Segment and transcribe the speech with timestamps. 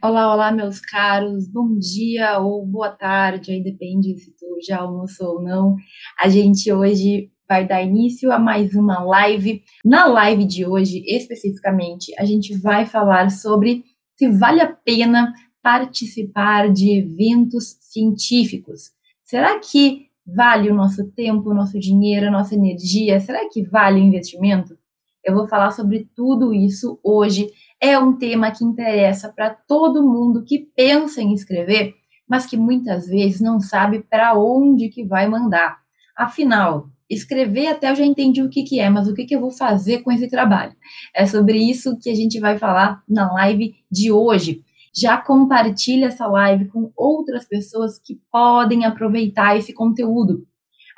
[0.00, 1.48] Olá, olá, meus caros.
[1.48, 5.74] Bom dia ou boa tarde, aí depende se tu já almoçou ou não.
[6.20, 9.60] A gente hoje vai dar início a mais uma live.
[9.84, 13.82] Na live de hoje, especificamente, a gente vai falar sobre
[14.14, 18.92] se vale a pena participar de eventos científicos.
[19.24, 23.18] Será que vale o nosso tempo, o nosso dinheiro, a nossa energia?
[23.18, 24.78] Será que vale o investimento?
[25.24, 27.48] Eu vou falar sobre tudo isso hoje
[27.80, 31.94] é um tema que interessa para todo mundo que pensa em escrever,
[32.28, 35.78] mas que muitas vezes não sabe para onde que vai mandar.
[36.16, 39.40] Afinal, escrever até eu já entendi o que, que é, mas o que, que eu
[39.40, 40.74] vou fazer com esse trabalho?
[41.14, 44.62] É sobre isso que a gente vai falar na live de hoje.
[44.94, 50.44] Já compartilhe essa live com outras pessoas que podem aproveitar esse conteúdo.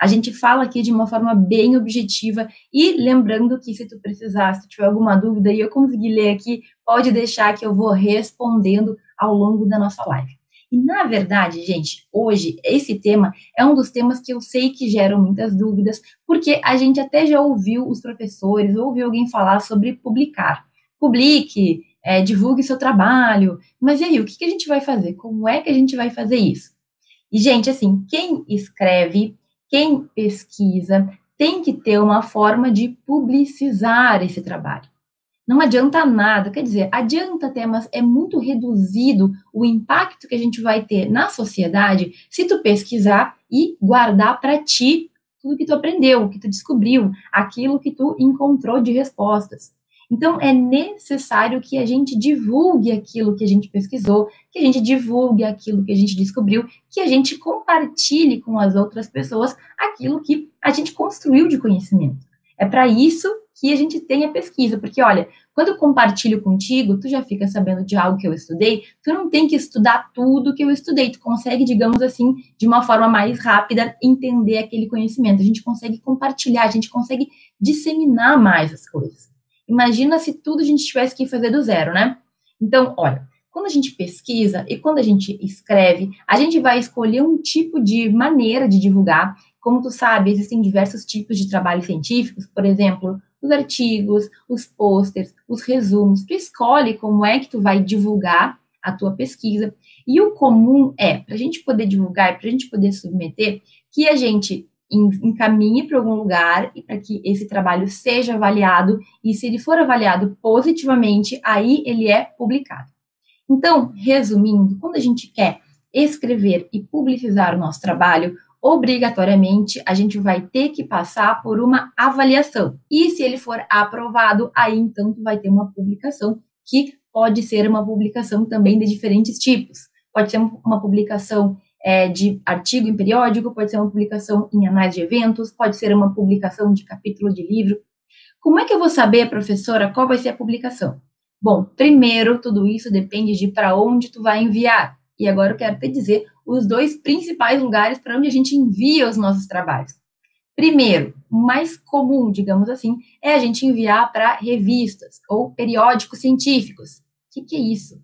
[0.01, 4.55] A gente fala aqui de uma forma bem objetiva e lembrando que se tu precisar,
[4.55, 7.91] se tu tiver alguma dúvida e eu conseguir ler aqui, pode deixar que eu vou
[7.91, 10.41] respondendo ao longo da nossa live.
[10.73, 14.89] E na verdade, gente, hoje esse tema é um dos temas que eu sei que
[14.89, 19.95] geram muitas dúvidas, porque a gente até já ouviu os professores, ouviu alguém falar sobre
[19.95, 20.65] publicar.
[20.99, 23.59] Publique, é, divulgue seu trabalho.
[23.79, 25.15] Mas e aí, o que, que a gente vai fazer?
[25.15, 26.71] Como é que a gente vai fazer isso?
[27.33, 29.37] E, gente, assim, quem escreve
[29.71, 34.91] quem pesquisa tem que ter uma forma de publicizar esse trabalho.
[35.49, 40.39] Não adianta nada, quer dizer, adianta ter, mas é muito reduzido o impacto que a
[40.39, 45.11] gente vai ter na sociedade se tu pesquisar e guardar para ti
[45.41, 49.73] tudo que tu aprendeu, que tu descobriu, aquilo que tu encontrou de respostas.
[50.11, 54.81] Então, é necessário que a gente divulgue aquilo que a gente pesquisou, que a gente
[54.81, 60.21] divulgue aquilo que a gente descobriu, que a gente compartilhe com as outras pessoas aquilo
[60.21, 62.27] que a gente construiu de conhecimento.
[62.59, 63.29] É para isso
[63.61, 67.47] que a gente tem a pesquisa, porque olha, quando eu compartilho contigo, tu já fica
[67.47, 71.11] sabendo de algo que eu estudei, tu não tem que estudar tudo que eu estudei,
[71.11, 75.41] tu consegue, digamos assim, de uma forma mais rápida entender aquele conhecimento.
[75.41, 77.29] A gente consegue compartilhar, a gente consegue
[77.61, 79.31] disseminar mais as coisas.
[79.71, 82.19] Imagina se tudo a gente tivesse que fazer do zero, né?
[82.61, 87.23] Então, olha, quando a gente pesquisa e quando a gente escreve, a gente vai escolher
[87.23, 89.37] um tipo de maneira de divulgar.
[89.61, 95.33] Como tu sabe, existem diversos tipos de trabalhos científicos, por exemplo, os artigos, os posters,
[95.49, 96.25] os resumos.
[96.25, 99.73] Tu escolhe como é que tu vai divulgar a tua pesquisa.
[100.05, 103.63] E o comum é, para a gente poder divulgar e para a gente poder submeter,
[103.93, 109.35] que a gente encaminhe para algum lugar e para que esse trabalho seja avaliado e
[109.35, 112.91] se ele for avaliado positivamente, aí ele é publicado.
[113.49, 115.61] Então, resumindo, quando a gente quer
[115.93, 121.93] escrever e publicizar o nosso trabalho, obrigatoriamente a gente vai ter que passar por uma
[121.97, 122.79] avaliação.
[122.91, 127.85] E se ele for aprovado, aí então vai ter uma publicação que pode ser uma
[127.85, 129.89] publicação também de diferentes tipos.
[130.13, 134.95] Pode ser uma publicação é, de artigo em periódico, pode ser uma publicação em anais
[134.95, 137.79] de eventos, pode ser uma publicação de capítulo de livro.
[138.41, 141.01] Como é que eu vou saber, professora, qual vai ser a publicação?
[141.41, 144.99] Bom, primeiro, tudo isso depende de para onde tu vai enviar.
[145.19, 149.09] E agora eu quero te dizer os dois principais lugares para onde a gente envia
[149.09, 149.93] os nossos trabalhos.
[150.57, 156.99] Primeiro, o mais comum, digamos assim, é a gente enviar para revistas ou periódicos científicos.
[156.99, 157.03] O
[157.33, 157.99] que, que é isso?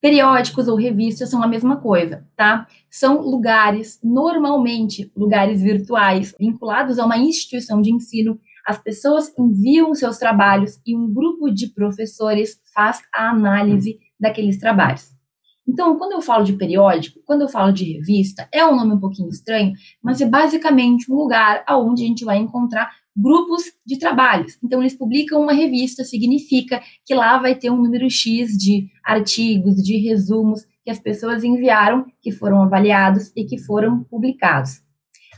[0.00, 2.66] Periódicos ou revistas são a mesma coisa, tá?
[2.90, 8.40] São lugares, normalmente lugares virtuais, vinculados a uma instituição de ensino.
[8.66, 15.10] As pessoas enviam seus trabalhos e um grupo de professores faz a análise daqueles trabalhos.
[15.68, 19.00] Então, quando eu falo de periódico, quando eu falo de revista, é um nome um
[19.00, 19.72] pouquinho estranho,
[20.02, 24.58] mas é basicamente um lugar onde a gente vai encontrar grupos de trabalhos.
[24.62, 29.76] Então, eles publicam uma revista, significa que lá vai ter um número X de artigos,
[29.76, 34.82] de resumos que as pessoas enviaram, que foram avaliados e que foram publicados.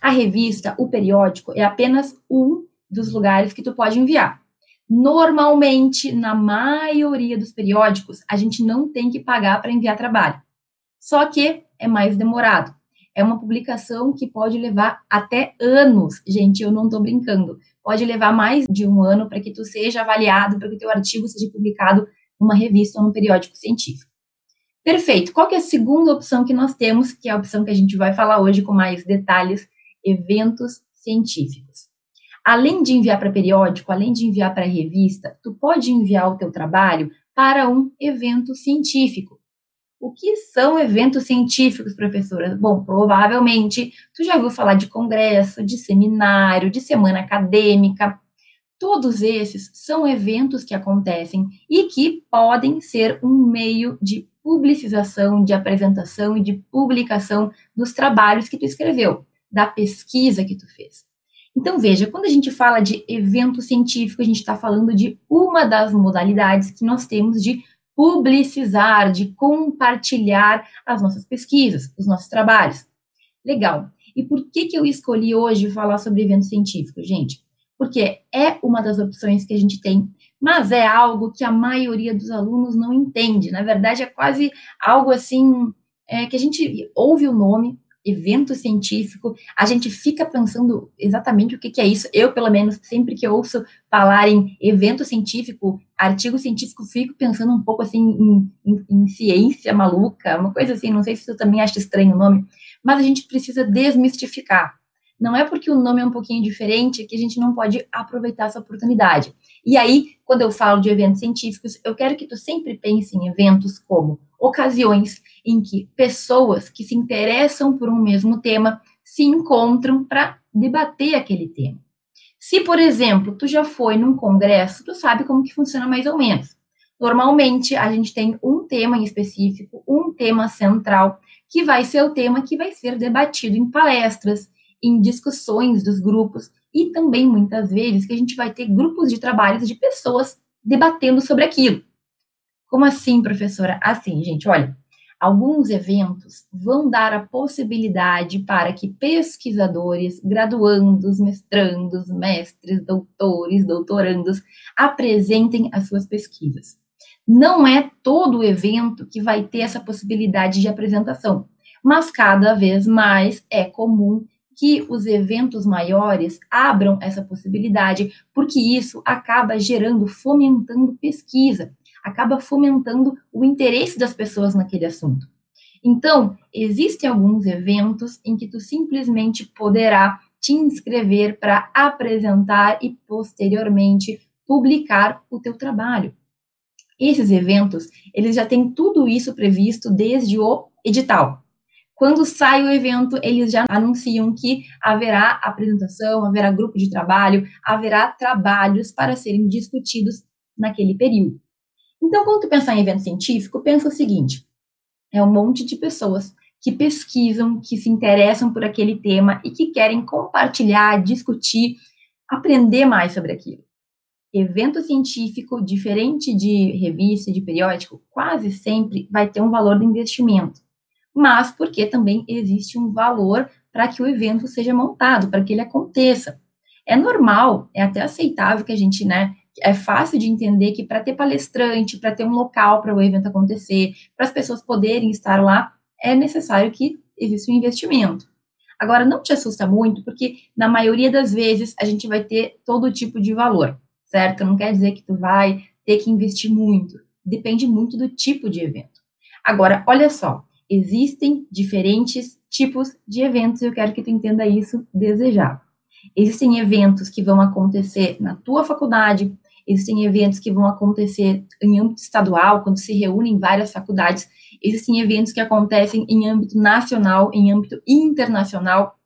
[0.00, 4.43] A revista, o periódico, é apenas um dos lugares que tu pode enviar.
[4.88, 10.43] Normalmente, na maioria dos periódicos, a gente não tem que pagar para enviar trabalho.
[11.00, 12.75] Só que é mais demorado.
[13.14, 16.23] É uma publicação que pode levar até anos.
[16.26, 17.58] Gente, eu não estou brincando.
[17.82, 20.90] Pode levar mais de um ano para que tu seja avaliado, para que o teu
[20.90, 22.06] artigo seja publicado
[22.40, 24.11] numa revista ou num periódico científico.
[24.84, 25.32] Perfeito.
[25.32, 27.96] Qual é a segunda opção que nós temos, que é a opção que a gente
[27.96, 29.69] vai falar hoje com mais detalhes?
[30.05, 31.93] Eventos científicos.
[32.44, 36.50] Além de enviar para periódico, além de enviar para revista, tu pode enviar o teu
[36.50, 39.42] trabalho para um evento científico.
[40.02, 42.58] O que são eventos científicos, professora?
[42.60, 48.19] Bom, provavelmente tu já ouviu falar de congresso, de seminário, de semana acadêmica.
[48.81, 55.52] Todos esses são eventos que acontecem e que podem ser um meio de publicização, de
[55.52, 61.05] apresentação e de publicação dos trabalhos que tu escreveu, da pesquisa que tu fez.
[61.55, 65.64] Então, veja, quando a gente fala de evento científico, a gente está falando de uma
[65.64, 67.62] das modalidades que nós temos de
[68.02, 72.84] publicizar, de compartilhar as nossas pesquisas, os nossos trabalhos.
[73.46, 73.90] Legal.
[74.16, 77.40] E por que, que eu escolhi hoje falar sobre evento científico, gente?
[77.78, 80.10] Porque é uma das opções que a gente tem,
[80.40, 83.52] mas é algo que a maioria dos alunos não entende.
[83.52, 84.50] Na verdade, é quase
[84.81, 85.72] algo assim
[86.08, 91.58] é, que a gente ouve o nome, evento científico, a gente fica pensando exatamente o
[91.58, 92.08] que, que, é isso.
[92.12, 97.62] Eu, pelo menos, sempre que ouço falar em evento científico, artigo científico, fico pensando um
[97.62, 100.90] pouco assim em, em, em, ciência maluca, uma coisa assim.
[100.90, 102.44] Não sei se tu também acha estranho o nome,
[102.82, 104.75] mas a gente precisa desmistificar.
[105.22, 108.46] Não é porque o nome é um pouquinho diferente que a gente não pode aproveitar
[108.46, 109.32] essa oportunidade.
[109.64, 113.28] E aí, quando eu falo de eventos científicos, eu quero que tu sempre pense em
[113.28, 120.05] eventos como ocasiões em que pessoas que se interessam por um mesmo tema se encontram
[120.05, 121.79] para debater aquele tema.
[122.41, 126.19] Se, por exemplo, tu já foi num congresso, tu sabe como que funciona mais ou
[126.19, 126.56] menos.
[127.00, 132.11] Normalmente, a gente tem um tema em específico, um tema central, que vai ser o
[132.11, 134.50] tema que vai ser debatido em palestras,
[134.83, 139.21] em discussões dos grupos e também muitas vezes que a gente vai ter grupos de
[139.21, 141.83] trabalhos de pessoas debatendo sobre aquilo.
[142.72, 143.78] Como assim, professora?
[143.82, 144.74] Assim, gente, olha,
[145.20, 154.42] alguns eventos vão dar a possibilidade para que pesquisadores, graduandos, mestrandos, mestres, doutores, doutorandos
[154.74, 156.78] apresentem as suas pesquisas.
[157.28, 161.46] Não é todo evento que vai ter essa possibilidade de apresentação,
[161.84, 164.24] mas cada vez mais é comum
[164.56, 173.14] que os eventos maiores abram essa possibilidade, porque isso acaba gerando, fomentando pesquisa, acaba fomentando
[173.32, 175.26] o interesse das pessoas naquele assunto.
[175.84, 184.20] Então, existem alguns eventos em que tu simplesmente poderá te inscrever para apresentar e posteriormente
[184.46, 186.14] publicar o teu trabalho.
[186.99, 191.43] Esses eventos, eles já têm tudo isso previsto desde o edital.
[191.94, 198.08] Quando sai o evento, eles já anunciam que haverá apresentação, haverá grupo de trabalho, haverá
[198.08, 200.25] trabalhos para serem discutidos
[200.58, 201.40] naquele período.
[202.02, 204.46] Então, quando tu pensar em evento científico, pensa o seguinte:
[205.12, 209.66] é um monte de pessoas que pesquisam, que se interessam por aquele tema e que
[209.66, 211.76] querem compartilhar, discutir,
[212.28, 213.64] aprender mais sobre aquilo.
[214.32, 220.62] Evento científico, diferente de revista, de periódico, quase sempre vai ter um valor de investimento
[221.14, 225.60] mas porque também existe um valor para que o evento seja montado, para que ele
[225.60, 226.40] aconteça.
[226.87, 231.02] É normal, é até aceitável que a gente, né, é fácil de entender que para
[231.02, 235.43] ter palestrante, para ter um local para o evento acontecer, para as pessoas poderem estar
[235.43, 238.26] lá, é necessário que exista um investimento.
[238.78, 242.93] Agora, não te assusta muito, porque na maioria das vezes a gente vai ter todo
[242.93, 244.44] tipo de valor, certo?
[244.44, 246.98] Não quer dizer que tu vai ter que investir muito.
[247.25, 249.00] Depende muito do tipo de evento.
[249.44, 254.87] Agora, olha só, existem diferentes tipos de eventos e eu quero que tu entenda isso
[254.93, 255.62] desejar.
[256.16, 259.32] Existem eventos que vão acontecer na tua faculdade,
[259.67, 264.29] existem eventos que vão acontecer em âmbito estadual, quando se reúnem várias faculdades,
[264.62, 268.96] existem eventos que acontecem em âmbito nacional, em âmbito internacional.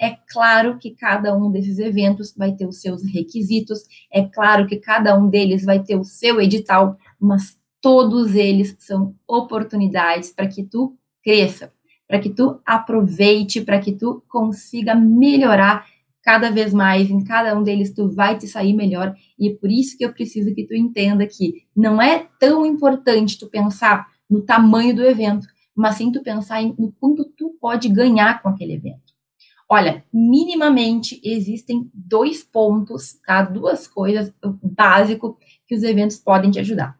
[0.00, 3.80] É claro que cada um desses eventos vai ter os seus requisitos,
[4.12, 9.14] é claro que cada um deles vai ter o seu edital, mas todos eles são
[9.26, 11.72] oportunidades para que tu cresça,
[12.06, 15.86] para que tu aproveite, para que tu consiga melhorar
[16.26, 19.70] cada vez mais, em cada um deles tu vai te sair melhor, e é por
[19.70, 24.42] isso que eu preciso que tu entenda que não é tão importante tu pensar no
[24.42, 28.72] tamanho do evento, mas sim tu pensar em, no quanto tu pode ganhar com aquele
[28.72, 29.14] evento.
[29.68, 33.42] Olha, minimamente existem dois pontos, tá?
[33.42, 35.30] Duas coisas básicas
[35.64, 36.98] que os eventos podem te ajudar.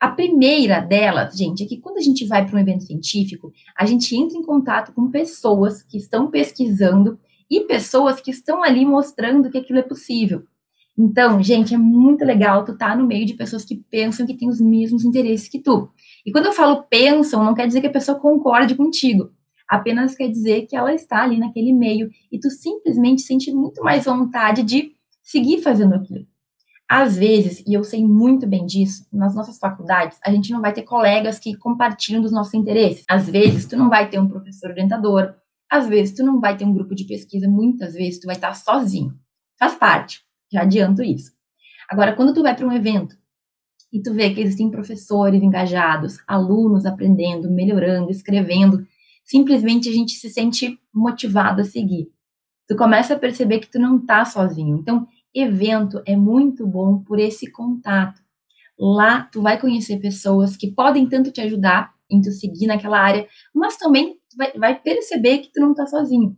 [0.00, 3.86] A primeira delas, gente, é que quando a gente vai para um evento científico, a
[3.86, 7.16] gente entra em contato com pessoas que estão pesquisando
[7.50, 10.44] e pessoas que estão ali mostrando que aquilo é possível.
[10.98, 14.34] Então, gente, é muito legal tu estar tá no meio de pessoas que pensam que
[14.34, 15.90] têm os mesmos interesses que tu.
[16.24, 19.30] E quando eu falo pensam, não quer dizer que a pessoa concorde contigo.
[19.68, 24.04] Apenas quer dizer que ela está ali naquele meio e tu simplesmente sente muito mais
[24.04, 26.26] vontade de seguir fazendo aquilo.
[26.88, 30.72] Às vezes, e eu sei muito bem disso, nas nossas faculdades, a gente não vai
[30.72, 33.04] ter colegas que compartilham dos nossos interesses.
[33.08, 35.34] Às vezes, tu não vai ter um professor orientador.
[35.70, 37.48] Às vezes, tu não vai ter um grupo de pesquisa.
[37.48, 39.14] Muitas vezes, tu vai estar sozinho.
[39.58, 40.24] Faz parte.
[40.52, 41.32] Já adianto isso.
[41.88, 43.16] Agora, quando tu vai para um evento
[43.92, 48.86] e tu vê que existem professores engajados, alunos aprendendo, melhorando, escrevendo,
[49.24, 52.10] simplesmente a gente se sente motivado a seguir.
[52.68, 54.76] Tu começa a perceber que tu não tá sozinho.
[54.76, 58.20] Então, evento é muito bom por esse contato.
[58.78, 63.26] Lá tu vai conhecer pessoas que podem tanto te ajudar em tu seguir naquela área,
[63.54, 66.30] mas também tu vai, vai perceber que tu não tá sozinho.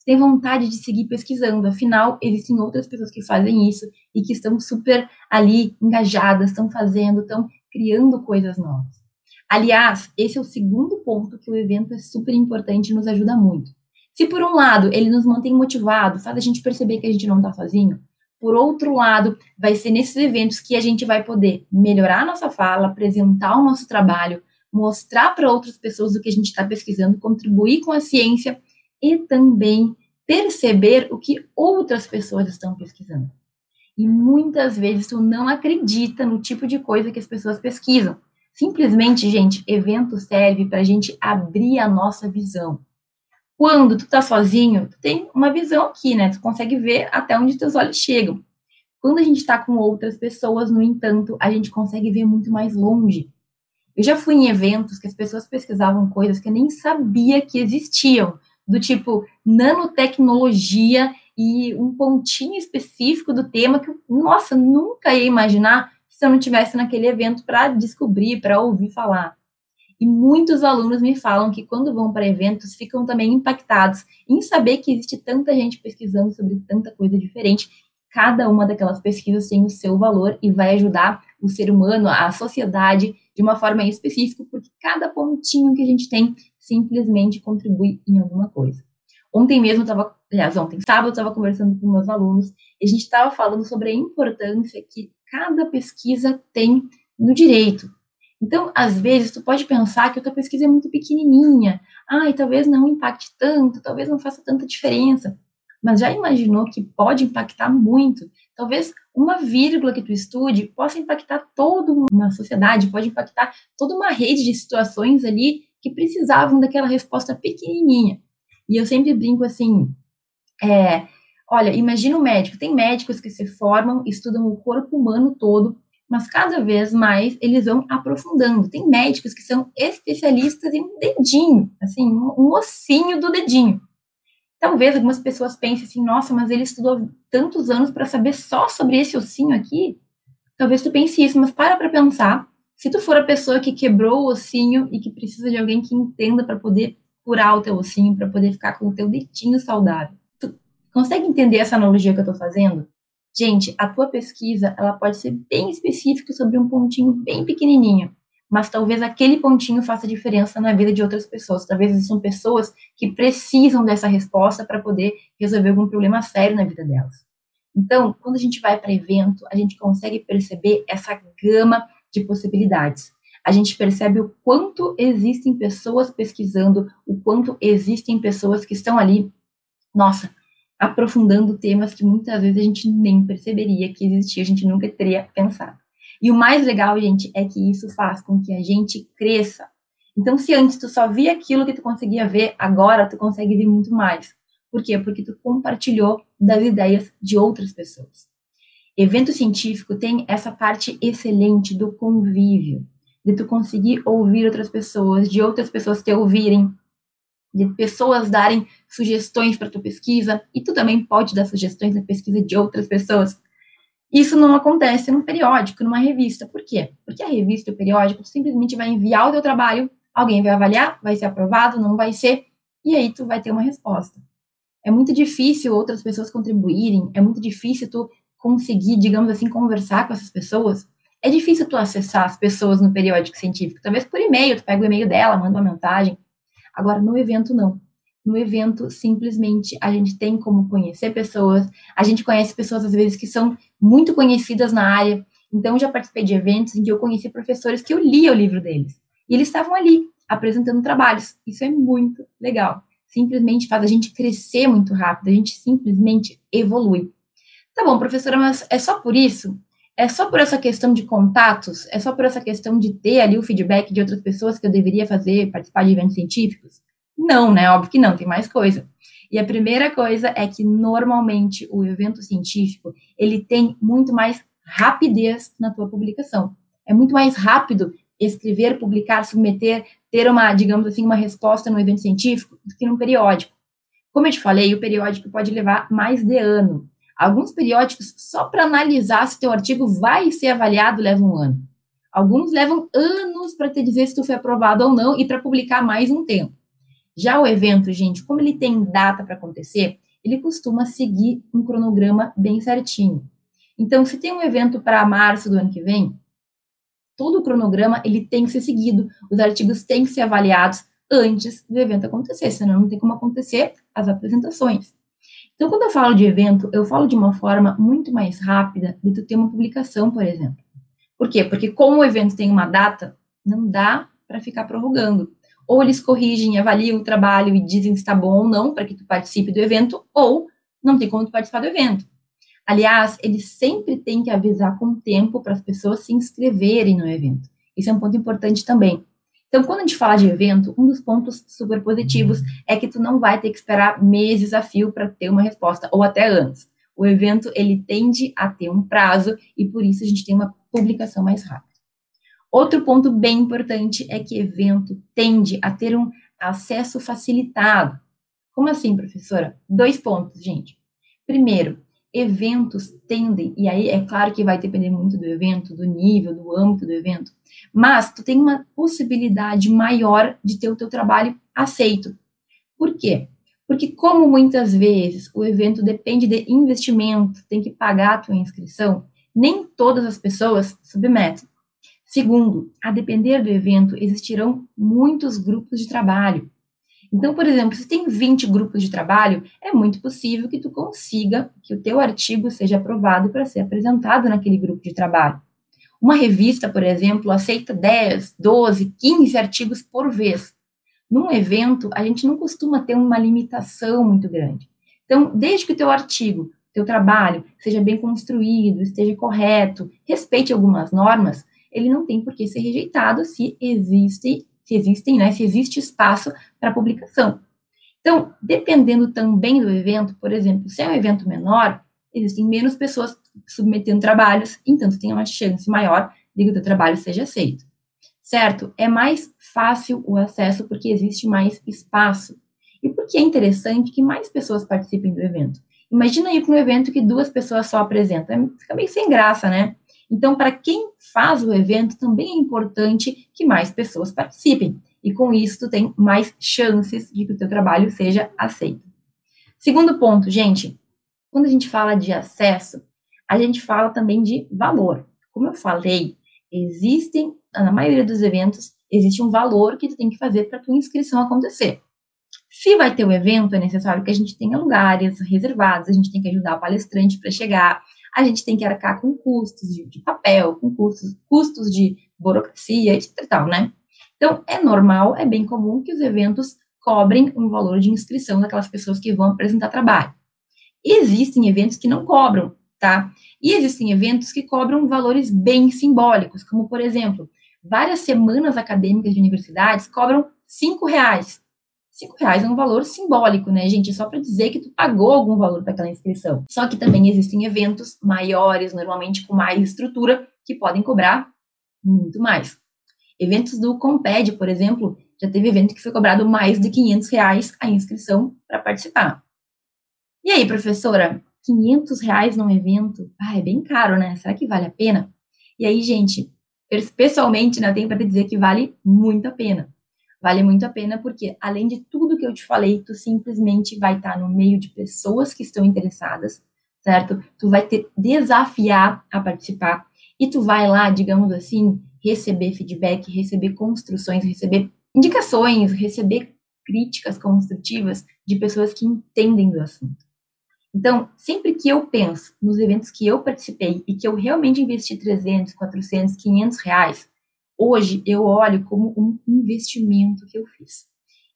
[0.00, 4.32] Tu tem vontade de seguir pesquisando, afinal, existem outras pessoas que fazem isso e que
[4.32, 9.04] estão super ali engajadas, estão fazendo, estão criando coisas novas.
[9.48, 13.36] Aliás, esse é o segundo ponto que o evento é super importante e nos ajuda
[13.36, 13.70] muito.
[14.12, 17.26] Se por um lado ele nos mantém motivados, faz a gente perceber que a gente
[17.26, 18.00] não está sozinho,
[18.40, 22.50] por outro lado, vai ser nesses eventos que a gente vai poder melhorar a nossa
[22.50, 24.42] fala, apresentar o nosso trabalho,
[24.72, 28.60] mostrar para outras pessoas o que a gente está pesquisando, contribuir com a ciência
[29.02, 29.96] e também
[30.26, 33.30] perceber o que outras pessoas estão pesquisando.
[33.96, 38.16] E muitas vezes tu não acredita no tipo de coisa que as pessoas pesquisam.
[38.52, 42.80] Simplesmente, gente, evento serve para a gente abrir a nossa visão.
[43.56, 46.28] Quando tu tá sozinho, tu tem uma visão aqui, né?
[46.28, 48.44] Tu consegue ver até onde teus olhos chegam.
[49.00, 52.74] Quando a gente está com outras pessoas, no entanto, a gente consegue ver muito mais
[52.74, 53.30] longe.
[53.96, 57.58] Eu já fui em eventos que as pessoas pesquisavam coisas que eu nem sabia que
[57.58, 58.38] existiam,
[58.68, 66.24] do tipo nanotecnologia e um pontinho específico do tema que, nossa, nunca ia imaginar se
[66.24, 69.36] eu não tivesse naquele evento para descobrir, para ouvir falar.
[69.98, 74.78] E muitos alunos me falam que quando vão para eventos ficam também impactados em saber
[74.78, 77.68] que existe tanta gente pesquisando sobre tanta coisa diferente.
[78.10, 82.30] Cada uma daquelas pesquisas tem o seu valor e vai ajudar o ser humano, a
[82.30, 88.18] sociedade, de uma forma específica, porque cada pontinho que a gente tem simplesmente contribui em
[88.18, 88.82] alguma coisa.
[89.32, 92.48] Ontem mesmo estava, aliás, ontem, sábado, estava conversando com meus alunos
[92.80, 96.82] e a gente estava falando sobre a importância que cada pesquisa tem
[97.18, 97.90] no direito.
[98.40, 102.66] Então, às vezes, tu pode pensar que a tua pesquisa é muito pequenininha, ah, talvez
[102.66, 105.38] não impacte tanto, talvez não faça tanta diferença.
[105.82, 108.30] Mas já imaginou que pode impactar muito?
[108.56, 114.10] Talvez uma vírgula que tu estude possa impactar toda uma sociedade, pode impactar toda uma
[114.10, 118.20] rede de situações ali que precisavam daquela resposta pequenininha.
[118.68, 119.88] E eu sempre brinco assim,
[120.62, 121.06] é,
[121.50, 126.28] olha, imagina um médico, tem médicos que se formam, estudam o corpo humano todo, mas
[126.28, 128.68] cada vez mais eles vão aprofundando.
[128.68, 133.80] Tem médicos que são especialistas em um dedinho, assim, um ossinho do dedinho.
[134.60, 138.98] Talvez algumas pessoas pensem assim, nossa, mas ele estudou tantos anos para saber só sobre
[138.98, 139.98] esse ossinho aqui.
[140.56, 142.48] Talvez tu pense isso, mas para para pensar.
[142.74, 145.94] Se tu for a pessoa que quebrou o ossinho e que precisa de alguém que
[145.94, 150.16] entenda para poder curar o teu ossinho, para poder ficar com o teu dedinho saudável.
[150.38, 150.54] Tu
[150.92, 152.86] consegue entender essa analogia que eu estou fazendo?
[153.36, 158.15] Gente, a tua pesquisa, ela pode ser bem específica sobre um pontinho bem pequenininho,
[158.50, 161.66] mas talvez aquele pontinho faça diferença na vida de outras pessoas.
[161.66, 166.84] Talvez são pessoas que precisam dessa resposta para poder resolver algum problema sério na vida
[166.84, 167.26] delas.
[167.74, 173.12] Então, quando a gente vai para evento, a gente consegue perceber essa gama de possibilidades.
[173.44, 179.30] A gente percebe o quanto existem pessoas pesquisando, o quanto existem pessoas que estão ali,
[179.94, 180.30] nossa,
[180.78, 185.28] aprofundando temas que muitas vezes a gente nem perceberia que existia, a gente nunca teria
[185.34, 185.78] pensado.
[186.20, 189.68] E o mais legal, gente, é que isso faz com que a gente cresça.
[190.16, 193.66] Então, se antes tu só via aquilo que tu conseguia ver, agora tu consegue ver
[193.66, 194.34] muito mais.
[194.70, 194.98] Por quê?
[194.98, 198.26] Porque tu compartilhou das ideias de outras pessoas.
[198.96, 202.86] Evento científico tem essa parte excelente do convívio,
[203.22, 206.72] de tu conseguir ouvir outras pessoas, de outras pessoas te ouvirem,
[207.52, 212.40] de pessoas darem sugestões para tua pesquisa, e tu também pode dar sugestões na pesquisa
[212.40, 213.40] de outras pessoas.
[214.16, 216.46] Isso não acontece num periódico, numa revista.
[216.46, 216.94] Por quê?
[217.04, 220.98] Porque a revista e o periódico simplesmente vai enviar o teu trabalho, alguém vai avaliar,
[221.02, 222.46] vai ser aprovado, não vai ser,
[222.82, 224.18] e aí tu vai ter uma resposta.
[224.82, 228.08] É muito difícil outras pessoas contribuírem, é muito difícil tu
[228.38, 230.88] conseguir, digamos assim, conversar com essas pessoas.
[231.20, 233.82] É difícil tu acessar as pessoas no periódico científico.
[233.82, 236.16] Talvez por e-mail, tu pega o e-mail dela, manda uma mensagem.
[236.72, 237.78] Agora, no evento, não.
[238.26, 241.64] No evento, simplesmente, a gente tem como conhecer pessoas,
[241.94, 245.24] a gente conhece pessoas, às vezes, que são muito conhecidas na área.
[245.52, 248.60] Então, já participei de eventos em que eu conheci professores que eu lia o livro
[248.60, 249.00] deles.
[249.28, 251.36] E eles estavam ali, apresentando trabalhos.
[251.46, 252.82] Isso é muito legal.
[253.06, 257.12] Simplesmente faz a gente crescer muito rápido, a gente simplesmente evolui.
[257.76, 259.56] Tá bom, professora, mas é só por isso?
[259.96, 261.86] É só por essa questão de contatos?
[261.92, 264.70] É só por essa questão de ter ali o feedback de outras pessoas que eu
[264.70, 266.82] deveria fazer, participar de eventos científicos?
[267.16, 267.70] Não, né?
[267.70, 268.88] Óbvio que não, tem mais coisa.
[269.30, 275.52] E a primeira coisa é que normalmente o evento científico, ele tem muito mais rapidez
[275.58, 276.54] na tua publicação.
[276.86, 282.00] É muito mais rápido escrever, publicar, submeter, ter uma, digamos assim, uma resposta no evento
[282.00, 283.52] científico do que num periódico.
[284.12, 286.88] Como eu te falei, o periódico pode levar mais de ano.
[287.16, 291.60] Alguns periódicos, só para analisar se teu artigo vai ser avaliado, levam um ano.
[292.10, 295.82] Alguns levam anos para te dizer se tu foi aprovado ou não e para publicar
[295.82, 296.55] mais um tempo.
[297.16, 302.32] Já o evento, gente, como ele tem data para acontecer, ele costuma seguir um cronograma
[302.36, 303.26] bem certinho.
[303.78, 306.18] Então, se tem um evento para março do ano que vem,
[307.16, 311.64] todo o cronograma ele tem que ser seguido, os artigos têm que ser avaliados antes
[311.68, 314.94] do evento acontecer, senão não tem como acontecer as apresentações.
[315.54, 319.12] Então, quando eu falo de evento, eu falo de uma forma muito mais rápida de
[319.12, 320.62] tu ter uma publicação, por exemplo.
[321.16, 321.44] Por quê?
[321.44, 325.32] Porque como o evento tem uma data, não dá para ficar prorrogando.
[325.66, 328.94] Ou eles corrigem, avaliam o trabalho e dizem se está bom ou não para que
[328.94, 330.46] tu participe do evento, ou
[330.82, 332.06] não tem como tu participar do evento.
[332.66, 337.48] Aliás, eles sempre têm que avisar com tempo para as pessoas se inscreverem no evento.
[337.76, 339.04] Isso é um ponto importante também.
[339.48, 343.00] Então, quando a gente fala de evento, um dos pontos super positivos é que tu
[343.00, 346.68] não vai ter que esperar meses a fio para ter uma resposta, ou até antes.
[346.96, 350.52] O evento, ele tende a ter um prazo e por isso a gente tem uma
[350.72, 351.75] publicação mais rápida.
[352.56, 356.10] Outro ponto bem importante é que evento tende a ter um
[356.40, 358.00] acesso facilitado.
[358.50, 359.60] Como assim, professora?
[359.68, 360.78] Dois pontos, gente.
[361.26, 361.78] Primeiro,
[362.14, 366.56] eventos tendem, e aí é claro que vai depender muito do evento, do nível, do
[366.56, 367.30] âmbito do evento,
[367.74, 372.16] mas tu tem uma possibilidade maior de ter o teu trabalho aceito.
[372.78, 373.28] Por quê?
[373.68, 379.04] Porque como muitas vezes o evento depende de investimento, tem que pagar a tua inscrição,
[379.34, 381.46] nem todas as pessoas submetem.
[382.16, 386.50] Segundo, a depender do evento, existirão muitos grupos de trabalho.
[387.12, 391.50] Então, por exemplo, se tem 20 grupos de trabalho, é muito possível que tu consiga
[391.62, 395.42] que o teu artigo seja aprovado para ser apresentado naquele grupo de trabalho.
[396.00, 400.54] Uma revista, por exemplo, aceita 10, 12, 15 artigos por vez.
[401.10, 404.70] Num evento, a gente não costuma ter uma limitação muito grande.
[405.04, 410.92] Então, desde que o teu artigo teu trabalho seja bem construído, esteja correto, respeite algumas
[410.92, 411.42] normas,
[411.76, 416.32] ele não tem por que ser rejeitado se existe, se existem, né, se existe espaço
[416.58, 417.38] para publicação.
[418.00, 421.82] Então, dependendo também do evento, por exemplo, se é um evento menor,
[422.14, 426.96] existem menos pessoas submetendo trabalhos, então tem uma chance maior de que o teu trabalho
[426.96, 427.64] seja aceito.
[428.22, 428.72] Certo?
[428.78, 432.36] É mais fácil o acesso porque existe mais espaço.
[432.82, 435.60] E porque é interessante que mais pessoas participem do evento.
[435.90, 438.52] Imagina ir para um evento que duas pessoas só apresentam.
[438.58, 439.76] Fica meio sem graça, né?
[440.10, 444.80] Então, para quem faz o evento, também é importante que mais pessoas participem.
[445.02, 448.86] E com isso, tu tem mais chances de que o teu trabalho seja aceito.
[449.58, 450.78] Segundo ponto, gente,
[451.30, 452.82] quando a gente fala de acesso,
[453.28, 455.06] a gente fala também de valor.
[455.32, 456.16] Como eu falei,
[456.52, 460.62] existem, na maioria dos eventos, existe um valor que tu tem que fazer para a
[460.62, 461.82] tua inscrição acontecer.
[462.66, 465.92] Se vai ter o um evento, é necessário que a gente tenha lugares reservados, a
[465.92, 467.80] gente tem que ajudar o palestrante para chegar,
[468.12, 472.92] a gente tem que arcar com custos de, de papel, com custos, custos de burocracia,
[472.92, 473.24] etc.
[473.28, 473.72] Tal, né?
[474.16, 478.66] Então, é normal, é bem comum que os eventos cobrem um valor de inscrição daquelas
[478.66, 480.12] pessoas que vão apresentar trabalho.
[480.84, 483.12] Existem eventos que não cobram, tá?
[483.40, 487.30] E existem eventos que cobram valores bem simbólicos, como, por exemplo,
[487.62, 491.45] várias semanas acadêmicas de universidades cobram cinco reais
[491.96, 493.90] Cinco reais é um valor simbólico, né, gente?
[493.94, 496.44] Só para dizer que tu pagou algum valor para aquela inscrição.
[496.46, 501.32] Só que também existem eventos maiores, normalmente com mais estrutura, que podem cobrar
[501.82, 502.58] muito mais.
[503.18, 507.56] Eventos do Comped, por exemplo, já teve evento que foi cobrado mais de 500 reais
[507.58, 509.24] a inscrição para participar.
[510.22, 513.10] E aí, professora, 500 reais num evento?
[513.18, 514.16] Ah, é bem caro, né?
[514.16, 515.10] Será que vale a pena?
[515.58, 516.30] E aí, gente,
[516.94, 519.74] pessoalmente, né, eu tenho para dizer que vale muito a pena.
[520.26, 523.96] Vale muito a pena porque, além de tudo que eu te falei, tu simplesmente vai
[523.96, 526.42] estar no meio de pessoas que estão interessadas,
[526.80, 527.22] certo?
[527.38, 529.86] Tu vai te desafiar a participar
[530.18, 536.34] e tu vai lá, digamos assim, receber feedback, receber construções, receber indicações, receber
[536.64, 540.04] críticas construtivas de pessoas que entendem do assunto.
[540.74, 544.96] Então, sempre que eu penso nos eventos que eu participei e que eu realmente investi
[544.96, 547.08] 300, 400, 500 reais,
[547.58, 550.86] hoje eu olho como um investimento que eu fiz.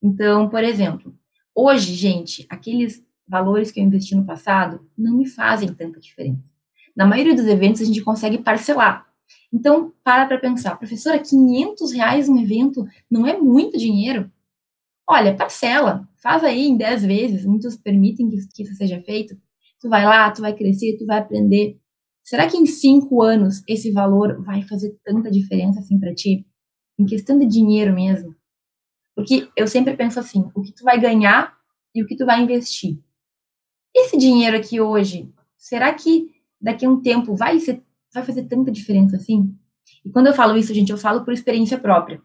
[0.02, 1.14] Então, por exemplo,
[1.54, 6.42] hoje, gente, aqueles valores que eu investi no passado não me fazem tanta diferença.
[6.96, 9.06] Na maioria dos eventos a gente consegue parcelar.
[9.52, 14.30] Então, para para pensar, professora, 500 reais um evento não é muito dinheiro?
[15.08, 19.36] Olha, parcela, faz aí em 10 vezes, muitos permitem que, que isso seja feito.
[19.80, 21.78] Tu vai lá, tu vai crescer, tu vai aprender.
[22.22, 26.46] Será que em cinco anos esse valor vai fazer tanta diferença assim para ti?
[26.98, 28.34] Em questão de dinheiro mesmo?
[29.14, 31.58] Porque eu sempre penso assim: o que tu vai ganhar
[31.94, 32.98] e o que tu vai investir.
[33.94, 36.30] Esse dinheiro aqui hoje, será que
[36.60, 39.54] daqui a um tempo vai, ser, vai fazer tanta diferença assim?
[40.04, 42.22] E quando eu falo isso, gente, eu falo por experiência própria.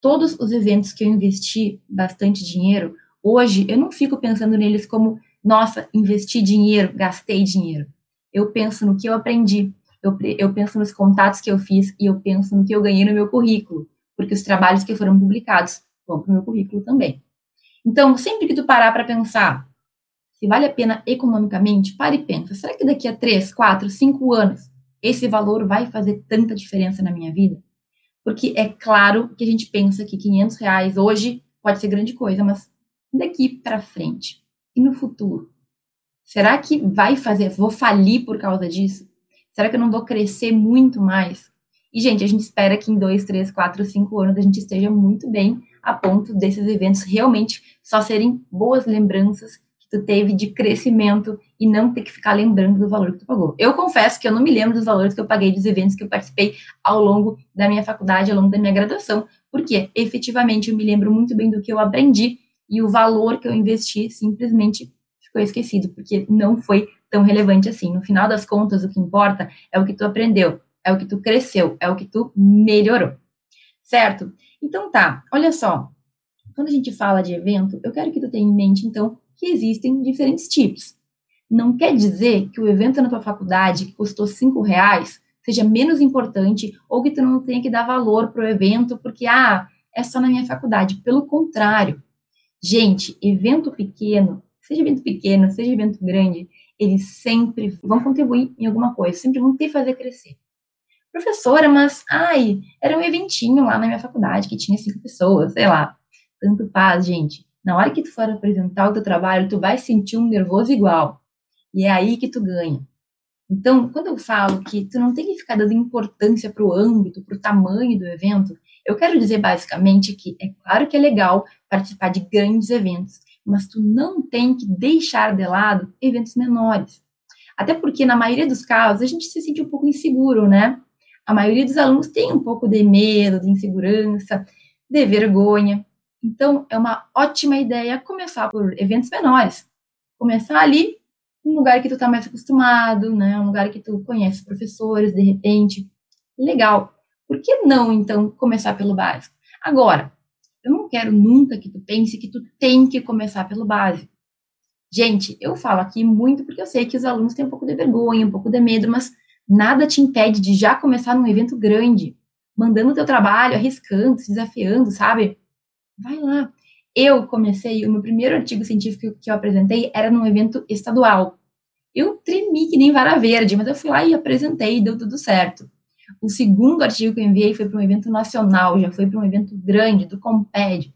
[0.00, 5.20] Todos os eventos que eu investi bastante dinheiro, hoje eu não fico pensando neles como,
[5.44, 7.86] nossa, investi dinheiro, gastei dinheiro.
[8.32, 12.06] Eu penso no que eu aprendi, eu, eu penso nos contatos que eu fiz e
[12.06, 15.82] eu penso no que eu ganhei no meu currículo, porque os trabalhos que foram publicados
[16.06, 17.22] vão para o meu currículo também.
[17.84, 19.68] Então, sempre que tu parar para pensar
[20.42, 24.34] se vale a pena economicamente, pare e pensa, será que daqui a 3, 4, 5
[24.34, 24.68] anos
[25.00, 27.62] esse valor vai fazer tanta diferença na minha vida?
[28.24, 32.42] Porque é claro que a gente pensa que 500 reais hoje pode ser grande coisa,
[32.42, 32.68] mas
[33.12, 34.42] daqui para frente
[34.74, 35.51] e no futuro?
[36.24, 39.08] Será que vai fazer, vou falir por causa disso?
[39.50, 41.50] Será que eu não vou crescer muito mais?
[41.92, 44.90] E, gente, a gente espera que em 2, 3, 4, 5 anos a gente esteja
[44.90, 50.48] muito bem a ponto desses eventos realmente só serem boas lembranças que tu teve de
[50.48, 53.54] crescimento e não ter que ficar lembrando do valor que tu pagou.
[53.58, 56.02] Eu confesso que eu não me lembro dos valores que eu paguei dos eventos que
[56.02, 60.76] eu participei ao longo da minha faculdade, ao longo da minha graduação, porque efetivamente eu
[60.76, 62.38] me lembro muito bem do que eu aprendi
[62.70, 64.90] e o valor que eu investi simplesmente
[65.32, 67.92] ficou esquecido, porque não foi tão relevante assim.
[67.92, 71.06] No final das contas, o que importa é o que tu aprendeu, é o que
[71.06, 73.14] tu cresceu, é o que tu melhorou.
[73.82, 74.32] Certo?
[74.62, 75.90] Então tá, olha só.
[76.54, 79.46] Quando a gente fala de evento, eu quero que tu tenha em mente, então, que
[79.46, 80.94] existem diferentes tipos.
[81.50, 86.00] Não quer dizer que o evento na tua faculdade, que custou cinco reais, seja menos
[86.00, 90.02] importante ou que tu não tenha que dar valor para o evento porque, ah, é
[90.02, 90.96] só na minha faculdade.
[90.96, 92.02] Pelo contrário.
[92.62, 96.48] Gente, evento pequeno, seja evento pequeno, seja evento grande,
[96.78, 100.36] eles sempre vão contribuir em alguma coisa, sempre vão te fazer crescer
[101.12, 105.66] professora, mas, ai, era um eventinho lá na minha faculdade que tinha cinco pessoas, sei
[105.68, 105.96] lá.
[106.40, 107.46] Tanto faz, gente.
[107.64, 111.20] Na hora que tu for apresentar o teu trabalho, tu vai sentir um nervoso igual.
[111.72, 112.80] E é aí que tu ganha.
[113.48, 117.22] Então, quando eu falo que tu não tem que ficar dando importância para o âmbito,
[117.22, 121.44] para o tamanho do evento, eu quero dizer basicamente que é claro que é legal
[121.68, 127.02] participar de grandes eventos, mas tu não tem que deixar de lado eventos menores.
[127.56, 130.80] Até porque, na maioria dos casos, a gente se sente um pouco inseguro, né?
[131.26, 134.44] A maioria dos alunos tem um pouco de medo, de insegurança,
[134.88, 135.84] de vergonha.
[136.22, 139.66] Então, é uma ótima ideia começar por eventos menores.
[140.18, 140.96] Começar ali,
[141.44, 143.38] um lugar que tu está mais acostumado, né?
[143.38, 145.88] Um lugar que tu conhece professores, de repente.
[146.38, 146.94] Legal.
[147.26, 149.34] Por que não, então, começar pelo básico?
[149.62, 150.12] Agora,
[150.64, 154.12] eu não quero nunca que tu pense que tu tem que começar pelo básico.
[154.92, 157.74] Gente, eu falo aqui muito porque eu sei que os alunos têm um pouco de
[157.74, 159.12] vergonha, um pouco de medo, mas
[159.48, 162.16] Nada te impede de já começar num evento grande,
[162.56, 165.38] mandando o teu trabalho, arriscando, se desafiando, sabe?
[165.98, 166.52] Vai lá.
[166.94, 171.38] Eu comecei, o meu primeiro artigo científico que eu apresentei era num evento estadual.
[171.94, 175.18] Eu tremi que nem vara verde, mas eu fui lá e apresentei e deu tudo
[175.18, 175.70] certo.
[176.20, 179.24] O segundo artigo que eu enviei foi para um evento nacional, já foi para um
[179.24, 180.92] evento grande, do Comped.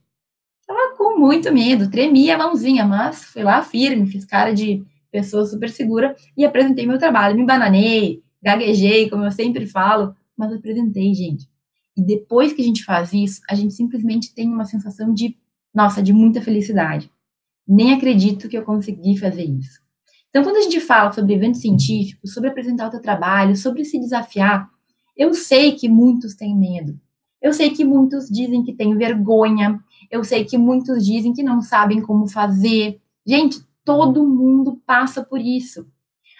[0.61, 5.47] Estava com muito medo, tremia a mãozinha, mas fui lá firme, fiz cara de pessoa
[5.47, 7.37] super segura e apresentei meu trabalho.
[7.37, 11.49] Me bananei, gaguejei, como eu sempre falo, mas apresentei, gente.
[11.97, 15.37] E depois que a gente faz isso, a gente simplesmente tem uma sensação de,
[15.75, 17.11] nossa, de muita felicidade.
[17.67, 19.81] Nem acredito que eu consegui fazer isso.
[20.29, 23.99] Então, quando a gente fala sobre eventos científicos, sobre apresentar o teu trabalho, sobre se
[23.99, 24.69] desafiar,
[25.17, 26.99] eu sei que muitos têm medo.
[27.41, 29.81] Eu sei que muitos dizem que têm vergonha.
[30.11, 33.01] Eu sei que muitos dizem que não sabem como fazer.
[33.25, 35.87] Gente, todo mundo passa por isso.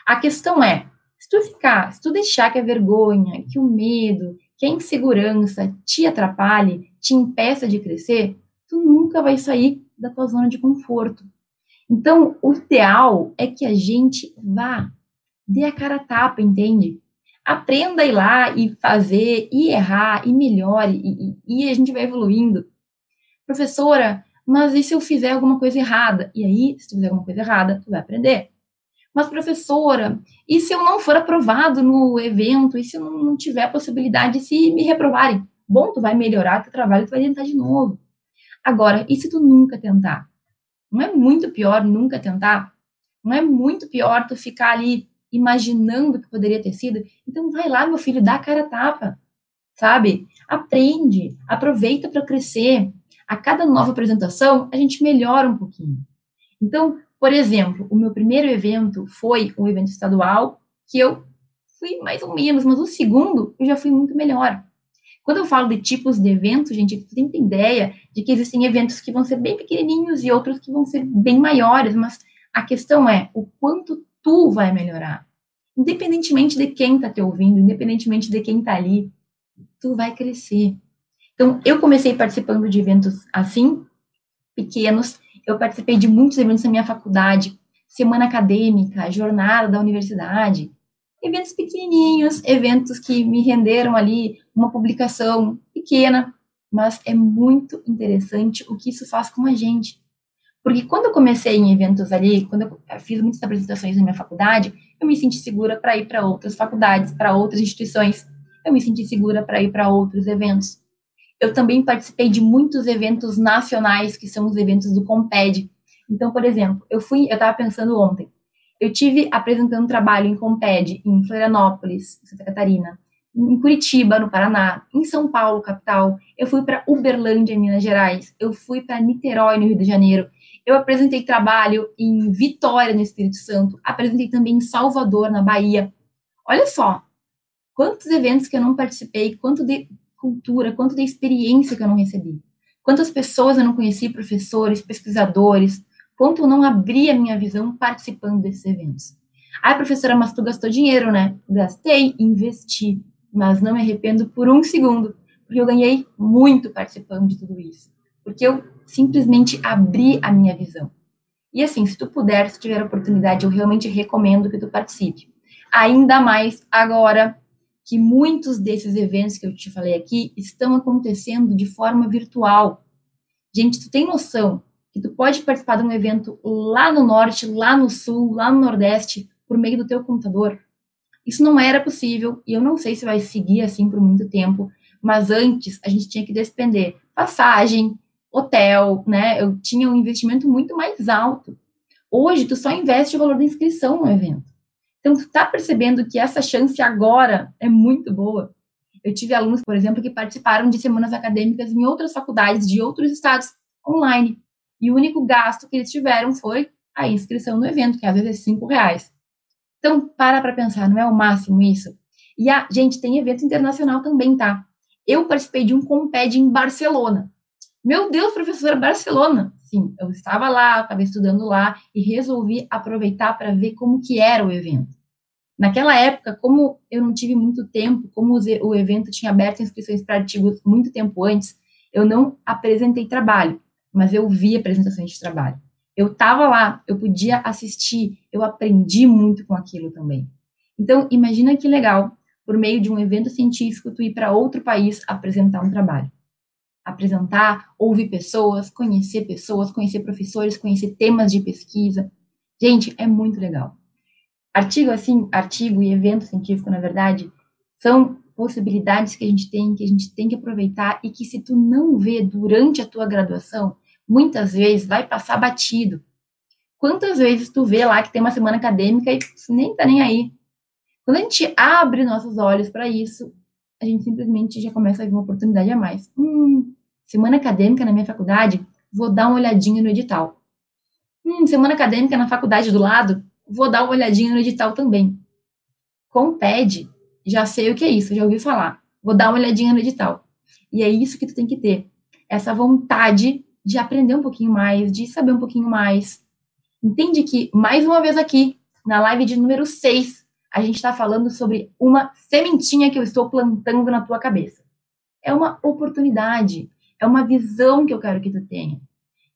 [0.07, 0.87] A questão é,
[1.19, 5.75] se tu ficar, se tu deixar que a vergonha, que o medo, que a insegurança
[5.85, 11.25] te atrapalhe, te impeça de crescer, tu nunca vai sair da tua zona de conforto.
[11.89, 14.91] Então, o ideal é que a gente vá,
[15.47, 17.01] dê a cara a tapa, entende?
[17.47, 21.93] Aprenda a ir lá e fazer, e errar, e melhore, e, e, e a gente
[21.93, 22.67] vai evoluindo.
[23.47, 26.33] Professora, mas e se eu fizer alguma coisa errada?
[26.35, 28.51] E aí, se tu fizer alguma coisa errada, tu vai aprender.
[29.15, 32.77] Mas, professora, e se eu não for aprovado no evento?
[32.77, 35.49] E se eu não tiver a possibilidade, se me reprovarem?
[35.69, 37.99] Bom, tu vai melhorar teu trabalho, tu vai tentar de novo.
[38.65, 40.29] Agora, e se tu nunca tentar?
[40.91, 42.73] Não é muito pior nunca tentar?
[43.25, 47.03] Não é muito pior tu ficar ali imaginando que poderia ter sido?
[47.27, 49.19] Então vai lá, meu filho, dá a cara a tapa,
[49.75, 50.27] sabe?
[50.49, 52.93] Aprende, aproveita para crescer.
[53.27, 55.99] A cada nova apresentação, a gente melhora um pouquinho.
[56.63, 61.25] Então, por exemplo, o meu primeiro evento foi um evento estadual que eu
[61.79, 64.63] fui mais ou menos, mas o segundo eu já fui muito melhor.
[65.27, 69.01] Quando eu falo de tipos de eventos, gente, tu tem ideia de que existem eventos
[69.01, 72.21] que vão ser bem pequenininhos e outros que vão ser bem maiores, mas
[72.55, 75.25] a questão é o quanto tu vai melhorar.
[75.79, 79.09] Independentemente de quem está te ouvindo, independentemente de quem está ali,
[79.79, 80.77] tu vai crescer.
[81.33, 83.87] Então, eu comecei participando de eventos assim,
[84.57, 85.21] pequenos.
[85.47, 90.73] Eu participei de muitos eventos na minha faculdade, semana acadêmica, jornada da universidade,
[91.23, 96.35] eventos pequenininhos, eventos que me renderam ali uma publicação pequena,
[96.69, 100.01] mas é muito interessante o que isso faz com a gente.
[100.67, 104.75] Porque quando eu comecei em eventos ali, quando eu fiz muitas apresentações na minha faculdade,
[105.01, 108.27] eu me senti segura para ir para outras faculdades, para outras instituições.
[108.65, 110.83] Eu me senti segura para ir para outros eventos.
[111.41, 115.71] Eu também participei de muitos eventos nacionais, que são os eventos do Comped.
[116.11, 118.29] Então, por exemplo, eu fui, eu estava pensando ontem,
[118.81, 122.99] eu tive apresentando trabalho em Comped, em Florianópolis, Santa Catarina,
[123.37, 126.17] em Curitiba, no Paraná, em São Paulo, capital.
[126.37, 128.35] Eu fui para Uberlândia, Minas Gerais.
[128.41, 130.29] Eu fui para Niterói, no Rio de Janeiro.
[130.67, 133.79] Eu apresentei trabalho em Vitória, no Espírito Santo.
[133.85, 135.95] Apresentei também em Salvador, na Bahia.
[136.45, 137.05] Olha só,
[137.73, 141.97] quantos eventos que eu não participei, quanto de cultura, quanto de experiência que eu não
[141.97, 142.43] recebi.
[142.83, 145.85] Quantas pessoas eu não conheci, professores, pesquisadores,
[146.19, 149.17] quanto eu não abri a minha visão participando desses eventos.
[149.63, 151.37] Ai, professora, mas tu gastou dinheiro, né?
[151.49, 153.01] Gastei, investi,
[153.33, 157.91] mas não me arrependo por um segundo, porque eu ganhei muito participando de tudo isso.
[158.25, 160.91] Porque eu simplesmente abrir a minha visão.
[161.53, 165.29] E assim, se tu puder, se tiver oportunidade, eu realmente recomendo que tu participe.
[165.73, 167.39] Ainda mais agora
[167.85, 172.85] que muitos desses eventos que eu te falei aqui estão acontecendo de forma virtual.
[173.55, 177.77] Gente, tu tem noção que tu pode participar de um evento lá no norte, lá
[177.77, 180.59] no sul, lá no nordeste, por meio do teu computador?
[181.25, 184.71] Isso não era possível e eu não sei se vai seguir assim por muito tempo,
[185.01, 187.99] mas antes a gente tinha que despender passagem,
[188.33, 189.41] hotel, né?
[189.41, 191.59] Eu tinha um investimento muito mais alto.
[192.11, 194.45] Hoje, tu só investe o valor da inscrição no evento.
[195.01, 198.55] Então, tu tá percebendo que essa chance agora é muito boa.
[199.05, 203.13] Eu tive alunos, por exemplo, que participaram de semanas acadêmicas em outras faculdades de outros
[203.13, 203.49] estados
[203.87, 204.39] online.
[204.81, 208.31] E o único gasto que eles tiveram foi a inscrição no evento, que às vezes
[208.31, 209.13] é cinco reais.
[209.79, 211.97] Então, para para pensar, não é o máximo isso?
[212.37, 214.65] E a gente tem evento internacional também, tá?
[215.07, 217.31] Eu participei de um Comped em Barcelona.
[217.87, 219.55] Meu Deus, professora, Barcelona.
[219.61, 224.45] Sim, eu estava lá, estava estudando lá e resolvi aproveitar para ver como que era
[224.45, 224.93] o evento.
[225.57, 230.17] Naquela época, como eu não tive muito tempo, como o evento tinha aberto inscrições para
[230.17, 231.57] artigos muito tempo antes,
[231.93, 235.57] eu não apresentei trabalho, mas eu vi apresentações de trabalho.
[235.97, 240.29] Eu estava lá, eu podia assistir, eu aprendi muito com aquilo também.
[240.77, 245.03] Então, imagina que legal, por meio de um evento científico, tu ir para outro país
[245.07, 246.11] apresentar um trabalho
[246.87, 252.11] apresentar, ouvir pessoas, conhecer pessoas, conhecer professores, conhecer temas de pesquisa.
[252.63, 253.77] Gente, é muito legal.
[254.55, 257.31] Artigo assim, artigo e evento científico, na verdade,
[257.75, 261.41] são possibilidades que a gente tem, que a gente tem que aproveitar e que se
[261.41, 263.77] tu não vê durante a tua graduação,
[264.09, 266.03] muitas vezes vai passar batido.
[266.79, 269.19] Quantas vezes tu vê lá que tem uma semana acadêmica e
[269.51, 270.33] nem tá nem aí?
[271.05, 273.33] Quando a gente abre nossos olhos para isso,
[273.81, 276.11] a gente simplesmente já começa a ver uma oportunidade a mais.
[276.17, 280.41] Hum, semana acadêmica na minha faculdade, vou dar uma olhadinha no edital.
[281.25, 285.19] Hum, semana acadêmica na faculdade do lado, vou dar uma olhadinha no edital também.
[286.09, 286.89] Com o TED,
[287.25, 288.81] já sei o que é isso, já ouvi falar.
[289.03, 290.27] Vou dar uma olhadinha no edital.
[290.73, 291.89] E é isso que tu tem que ter.
[292.29, 296.25] Essa vontade de aprender um pouquinho mais, de saber um pouquinho mais.
[296.83, 301.31] Entende que, mais uma vez aqui, na live de número 6, a gente está falando
[301.31, 304.63] sobre uma sementinha que eu estou plantando na tua cabeça.
[305.23, 308.81] É uma oportunidade, é uma visão que eu quero que tu tenha.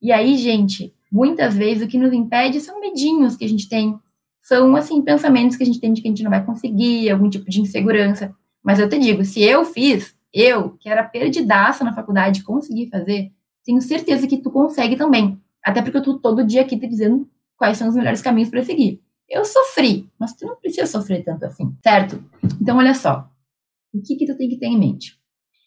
[0.00, 3.98] E aí, gente, muitas vezes o que nos impede são medinhos que a gente tem,
[4.40, 7.28] são assim pensamentos que a gente tem de que a gente não vai conseguir, algum
[7.28, 8.34] tipo de insegurança.
[8.62, 13.32] Mas eu te digo, se eu fiz, eu, que era perdidaça na faculdade, consegui fazer,
[13.64, 15.38] tenho certeza que tu consegue também.
[15.62, 18.64] Até porque eu tô todo dia aqui te dizendo quais são os melhores caminhos para
[18.64, 19.02] seguir.
[19.30, 22.22] Eu sofri, mas tu não precisa sofrer tanto assim, certo?
[22.60, 23.30] Então, olha só.
[23.94, 25.16] O que, que tu tem que ter em mente?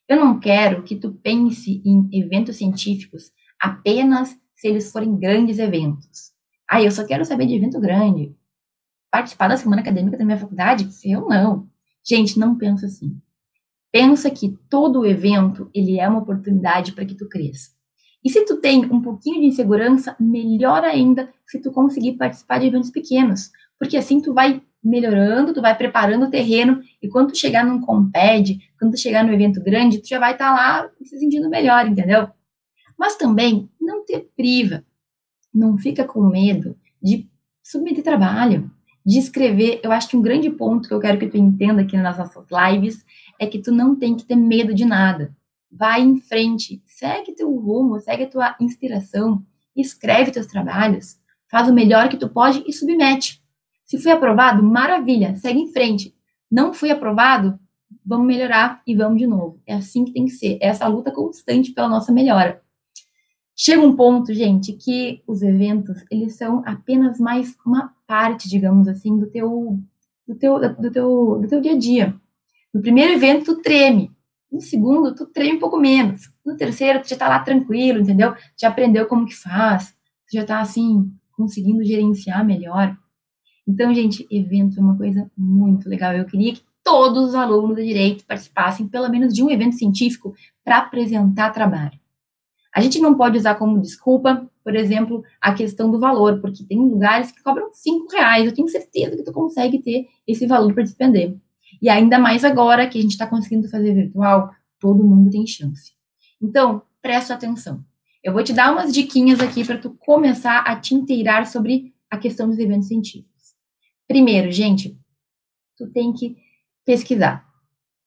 [0.07, 6.33] Eu não quero que tu pense em eventos científicos apenas se eles forem grandes eventos.
[6.69, 8.35] Ah, eu só quero saber de evento grande.
[9.09, 10.89] Participar da semana acadêmica da minha faculdade?
[11.05, 11.69] Eu não.
[12.05, 13.17] Gente, não pensa assim.
[13.91, 17.71] Pensa que todo evento, ele é uma oportunidade para que tu cresça.
[18.23, 22.67] E se tu tem um pouquinho de insegurança, melhor ainda se tu conseguir participar de
[22.67, 27.37] eventos pequenos, porque assim tu vai melhorando, tu vai preparando o terreno, e quando tu
[27.37, 30.89] chegar num comped, quando tu chegar no evento grande, tu já vai estar tá lá
[31.03, 32.29] se sentindo melhor, entendeu?
[32.97, 34.83] Mas também não te priva,
[35.53, 37.27] não fica com medo de
[37.61, 38.69] submeter trabalho,
[39.05, 39.79] de escrever.
[39.83, 42.45] Eu acho que um grande ponto que eu quero que tu entenda aqui nas nossas
[42.51, 43.05] lives
[43.39, 45.35] é que tu não tem que ter medo de nada.
[45.71, 49.43] Vai em frente, segue teu rumo, segue a tua inspiração,
[49.75, 53.43] escreve teus trabalhos, faz o melhor que tu pode e submete.
[53.85, 56.15] Se foi aprovado, maravilha, segue em frente.
[56.49, 57.59] Não foi aprovado,
[58.05, 59.59] vamos melhorar e vamos de novo.
[59.65, 62.61] É assim que tem que ser, é essa luta constante pela nossa melhora.
[63.55, 69.17] Chega um ponto, gente, que os eventos, eles são apenas mais uma parte, digamos assim,
[69.17, 69.79] do teu
[70.27, 72.15] do teu do teu do teu dia a dia.
[72.73, 74.11] No primeiro evento tu treme,
[74.53, 78.35] no segundo tu treme um pouco menos, no terceiro tu já tá lá tranquilo, entendeu?
[78.55, 79.89] Já aprendeu como que faz,
[80.29, 82.95] tu já tá assim conseguindo gerenciar melhor.
[83.67, 86.13] Então, gente, evento é uma coisa muito legal.
[86.13, 90.35] Eu queria que todos os alunos do direito participassem pelo menos de um evento científico
[90.63, 91.99] para apresentar trabalho.
[92.75, 96.77] A gente não pode usar como desculpa, por exemplo, a questão do valor, porque tem
[96.77, 98.45] lugares que cobram cinco reais.
[98.45, 101.37] Eu tenho certeza que tu consegue ter esse valor para despender.
[101.83, 105.91] E ainda mais agora que a gente está conseguindo fazer virtual, todo mundo tem chance.
[106.41, 107.83] Então, presta atenção.
[108.23, 112.17] Eu vou te dar umas diquinhas aqui para tu começar a te inteirar sobre a
[112.17, 113.53] questão dos eventos científicos.
[114.07, 114.97] Primeiro, gente,
[115.77, 116.37] tu tem que
[116.85, 117.45] pesquisar,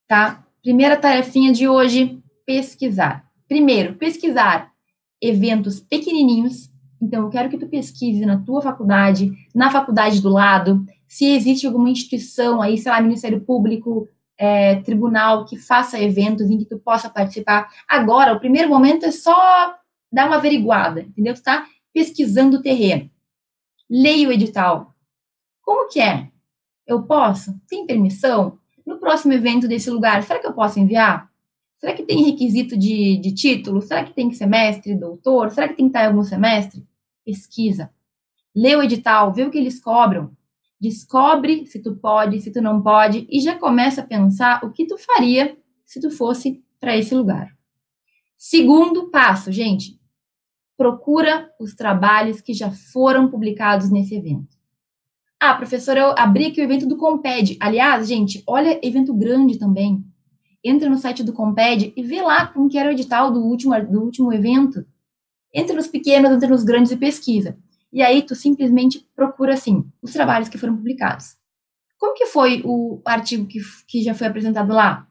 [0.09, 0.43] tá?
[0.63, 3.31] Primeira tarefinha de hoje, pesquisar.
[3.47, 4.73] Primeiro, pesquisar
[5.21, 6.71] eventos pequenininhos.
[6.99, 11.67] Então, eu quero que tu pesquise na tua faculdade, na faculdade do lado, se existe
[11.67, 16.79] alguma instituição aí, sei lá, Ministério Público, é, tribunal que faça eventos em que tu
[16.79, 17.69] possa participar.
[17.89, 19.77] Agora, o primeiro momento é só
[20.13, 21.35] dar uma averiguada, entendeu?
[21.35, 23.11] Tu tá pesquisando o terreno.
[23.89, 24.95] Leia o edital.
[25.63, 26.31] Como que é?
[26.87, 27.59] Eu posso?
[27.69, 28.59] Tem permissão?
[28.85, 31.31] No próximo evento desse lugar, será que eu posso enviar?
[31.79, 33.83] Será que tem requisito de, de título?
[33.83, 35.51] Será que tem que ser mestre, doutor?
[35.51, 36.87] Será que tem que estar em algum semestre?
[37.25, 37.91] Pesquisa.
[38.55, 40.31] Lê o edital, vê o que eles cobram.
[40.89, 44.87] Descobre se tu pode, se tu não pode, e já começa a pensar o que
[44.87, 47.49] tu faria se tu fosse para esse lugar.
[48.37, 49.99] Segundo passo, gente,
[50.77, 54.57] procura os trabalhos que já foram publicados nesse evento.
[55.41, 57.57] Ah, professora, eu abri aqui o evento do Comped.
[57.61, 60.05] Aliás, gente, olha evento grande também
[60.69, 63.73] entra no site do Comped e vê lá como que era o edital do último,
[63.87, 64.85] do último evento.
[65.55, 67.57] Entra nos pequenos, entra nos grandes e pesquisa.
[67.97, 71.35] E aí tu simplesmente procura, assim, os trabalhos que foram publicados.
[71.97, 75.09] Como que foi o artigo que, que já foi apresentado lá?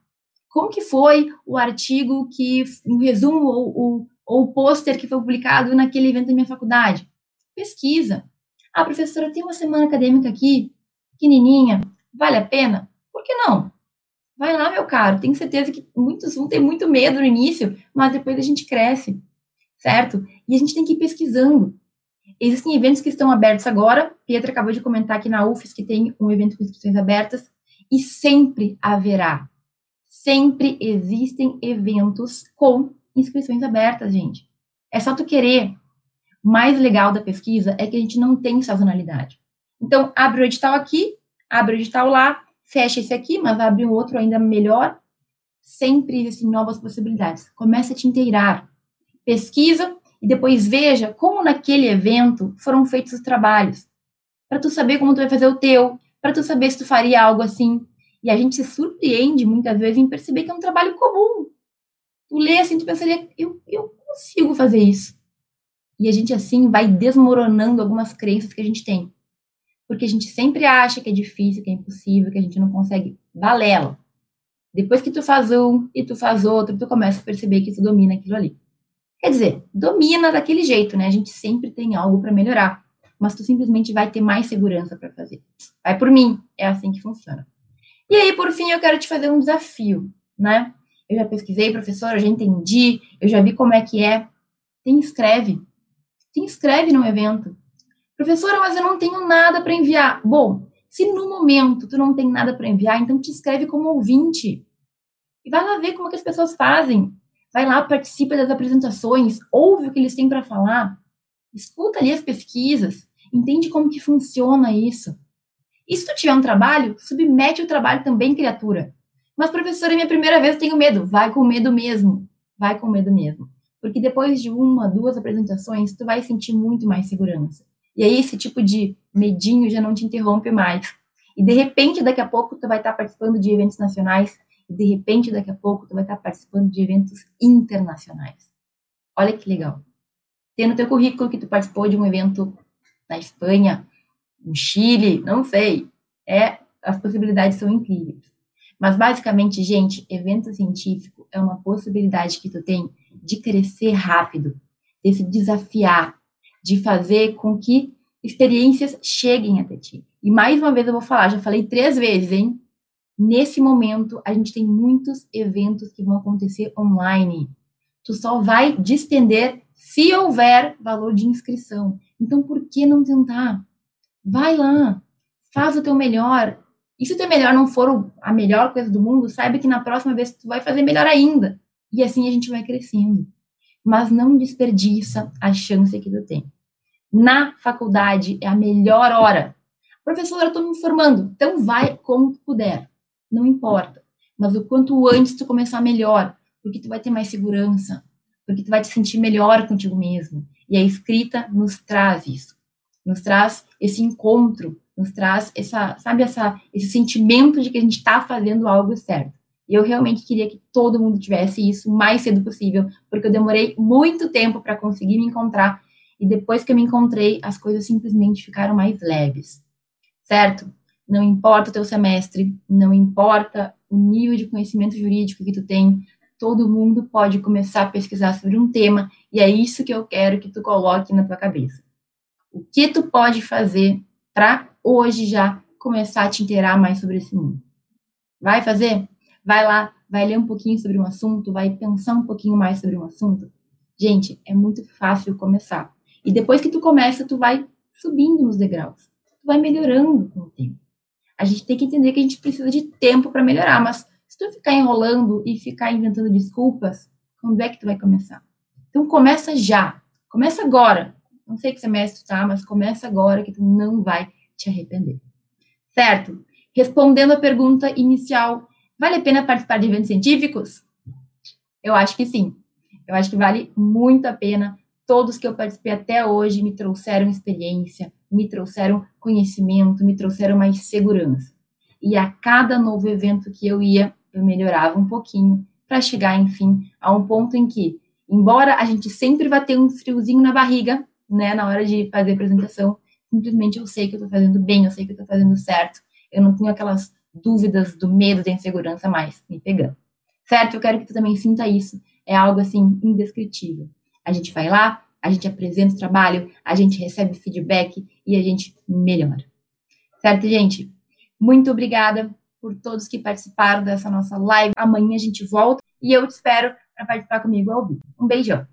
[0.47, 5.17] Como que foi o artigo que, um resumo ou, ou, ou o pôster que foi
[5.17, 7.09] publicado naquele evento da minha faculdade?
[7.55, 8.23] Pesquisa.
[8.71, 10.71] Ah, professora, tem uma semana acadêmica aqui,
[11.13, 11.81] pequenininha,
[12.13, 12.87] vale a pena?
[13.11, 13.71] Por que não?
[14.37, 15.19] Vai lá, meu caro.
[15.19, 19.19] Tenho certeza que muitos vão ter muito medo no início, mas depois a gente cresce,
[19.75, 20.23] certo?
[20.47, 21.75] E a gente tem que ir pesquisando.
[22.39, 24.13] Existem eventos que estão abertos agora.
[24.25, 27.49] Pietra acabou de comentar aqui na UFES que tem um evento com inscrições abertas.
[27.91, 29.49] E sempre haverá.
[30.03, 34.49] Sempre existem eventos com inscrições abertas, gente.
[34.91, 35.75] É só tu querer.
[36.43, 39.39] O mais legal da pesquisa é que a gente não tem sazonalidade.
[39.81, 41.15] Então, abre o edital aqui,
[41.49, 44.99] abre o edital lá, fecha esse aqui, mas abre um outro ainda melhor.
[45.61, 47.49] Sempre existem novas possibilidades.
[47.55, 48.69] Comece a te inteirar.
[49.23, 53.87] Pesquisa e depois veja como naquele evento foram feitos os trabalhos.
[54.49, 57.21] Para tu saber como tu vai fazer o teu, para tu saber se tu faria
[57.21, 57.85] algo assim.
[58.23, 61.45] E a gente se surpreende muitas vezes em perceber que é um trabalho comum.
[62.27, 65.15] Tu lê assim, tu pensaria, eu, eu consigo fazer isso.
[65.99, 69.13] E a gente assim vai desmoronando algumas crenças que a gente tem
[69.87, 72.71] porque a gente sempre acha que é difícil, que é impossível, que a gente não
[72.71, 73.19] consegue.
[73.33, 73.97] Balela.
[74.73, 77.81] Depois que tu faz um e tu faz outro, tu começa a perceber que tu
[77.81, 78.57] domina aquilo ali.
[79.25, 81.07] Quer dizer, domina daquele jeito, né?
[81.07, 82.85] A gente sempre tem algo para melhorar,
[83.19, 85.41] mas tu simplesmente vai ter mais segurança para fazer.
[85.83, 87.47] Vai por mim, é assim que funciona.
[88.07, 90.71] E aí, por fim, eu quero te fazer um desafio, né?
[91.09, 94.27] Eu já pesquisei, professora, eu já entendi, eu já vi como é que é.
[94.83, 95.59] Te inscreve.
[96.31, 97.57] Te inscreve no evento.
[98.15, 100.21] Professora, mas eu não tenho nada para enviar.
[100.23, 104.63] Bom, se no momento tu não tem nada para enviar, então te inscreve como ouvinte.
[105.43, 107.11] E vai lá ver como que as pessoas fazem.
[107.55, 110.99] Vai lá, participa das apresentações, ouve o que eles têm para falar,
[111.53, 115.17] escuta ali as pesquisas, entende como que funciona isso.
[115.87, 118.93] E se tu tiver um trabalho, submete o trabalho também, criatura.
[119.37, 121.05] Mas, professora, é minha primeira vez, tenho medo.
[121.05, 122.27] Vai com medo mesmo.
[122.59, 123.47] Vai com medo mesmo.
[123.81, 127.63] Porque depois de uma, duas apresentações, tu vai sentir muito mais segurança.
[127.95, 130.93] E aí esse tipo de medinho já não te interrompe mais.
[131.37, 134.37] E de repente, daqui a pouco, tu vai estar participando de eventos nacionais.
[134.69, 138.51] De repente, daqui a pouco, tu vai estar participando de eventos internacionais.
[139.15, 139.81] Olha que legal.
[140.55, 142.57] Tem no teu currículo que tu participou de um evento
[143.09, 143.87] na Espanha,
[144.43, 145.87] no Chile, não sei.
[146.27, 148.33] É, as possibilidades são incríveis.
[148.79, 154.59] Mas basicamente, gente, evento científico é uma possibilidade que tu tem de crescer rápido,
[155.03, 156.19] de se desafiar,
[156.63, 157.93] de fazer com que
[158.23, 160.03] experiências cheguem até ti.
[160.21, 162.59] E mais uma vez eu vou falar, já falei três vezes, hein?
[163.17, 167.49] Nesse momento, a gente tem muitos eventos que vão acontecer online.
[168.03, 171.97] Tu só vai despender se houver valor de inscrição.
[172.19, 173.65] Então, por que não tentar?
[174.23, 175.01] Vai lá,
[175.53, 176.59] faz o teu melhor.
[176.99, 179.79] E se o teu melhor não for a melhor coisa do mundo, saiba que na
[179.79, 181.59] próxima vez tu vai fazer melhor ainda.
[181.91, 183.25] E assim a gente vai crescendo.
[183.83, 186.51] Mas não desperdiça a chance que tu tem.
[187.11, 189.55] Na faculdade é a melhor hora.
[190.03, 191.31] Professora, eu estou me formando.
[191.33, 192.89] Então vai como tu puder.
[193.35, 194.01] Não importa.
[194.37, 198.01] Mas o quanto antes tu começar melhor, porque tu vai ter mais segurança,
[198.47, 200.47] porque tu vai te sentir melhor contigo mesmo.
[200.69, 202.55] E a escrita nos traz isso.
[203.05, 207.97] Nos traz esse encontro, nos traz essa, sabe, essa, esse sentimento de que a gente
[207.97, 209.33] está fazendo algo certo.
[209.67, 213.31] E eu realmente queria que todo mundo tivesse isso o mais cedo possível, porque eu
[213.31, 215.81] demorei muito tempo para conseguir me encontrar.
[216.17, 219.61] E depois que eu me encontrei, as coisas simplesmente ficaram mais leves.
[220.23, 220.71] Certo?
[221.07, 226.03] Não importa o teu semestre, não importa o nível de conhecimento jurídico que tu tem,
[226.37, 230.39] todo mundo pode começar a pesquisar sobre um tema, e é isso que eu quero
[230.39, 231.83] que tu coloque na tua cabeça.
[232.51, 234.01] O que tu pode fazer
[234.33, 237.61] para hoje já começar a te inteirar mais sobre esse mundo?
[238.41, 239.07] Vai fazer?
[239.43, 242.97] Vai lá, vai ler um pouquinho sobre um assunto, vai pensar um pouquinho mais sobre
[242.97, 243.51] um assunto.
[243.97, 245.93] Gente, é muito fácil começar.
[246.23, 249.09] E depois que tu começa, tu vai subindo nos degraus.
[249.25, 250.84] Tu vai melhorando com o tempo.
[251.37, 254.37] A gente tem que entender que a gente precisa de tempo para melhorar, mas se
[254.37, 257.09] tu ficar enrolando e ficar inventando desculpas,
[257.41, 258.43] quando é que tu vai começar?
[258.89, 260.01] Então começa já.
[260.29, 261.15] Começa agora.
[261.47, 265.19] Não sei que semestre tá, mas começa agora que tu não vai te arrepender.
[265.89, 266.43] Certo?
[266.75, 268.67] Respondendo a pergunta inicial,
[268.99, 270.83] vale a pena participar de eventos científicos?
[271.83, 272.55] Eu acho que sim.
[273.07, 274.77] Eu acho que vale muito a pena.
[275.05, 280.85] Todos que eu participei até hoje me trouxeram experiência, me trouxeram conhecimento, me trouxeram mais
[280.85, 281.53] segurança.
[282.01, 286.89] E a cada novo evento que eu ia, eu melhorava um pouquinho para chegar, enfim,
[286.99, 291.07] a um ponto em que, embora a gente sempre vá ter um friozinho na barriga,
[291.29, 294.85] né, na hora de fazer a apresentação, simplesmente eu sei que eu estou fazendo bem,
[294.85, 298.51] eu sei que eu estou fazendo certo, eu não tenho aquelas dúvidas do medo da
[298.51, 299.95] insegurança mais me pegando.
[300.47, 300.75] Certo?
[300.75, 301.99] Eu quero que tu também sinta isso.
[302.25, 303.89] É algo assim indescritível.
[304.23, 308.41] A gente vai lá, a gente apresenta o trabalho, a gente recebe feedback e a
[308.41, 309.43] gente melhora.
[310.19, 310.91] Certo, gente?
[311.39, 314.73] Muito obrigada por todos que participaram dessa nossa live.
[314.75, 318.01] Amanhã a gente volta e eu te espero para participar comigo ao vivo.
[318.19, 318.65] Um beijão.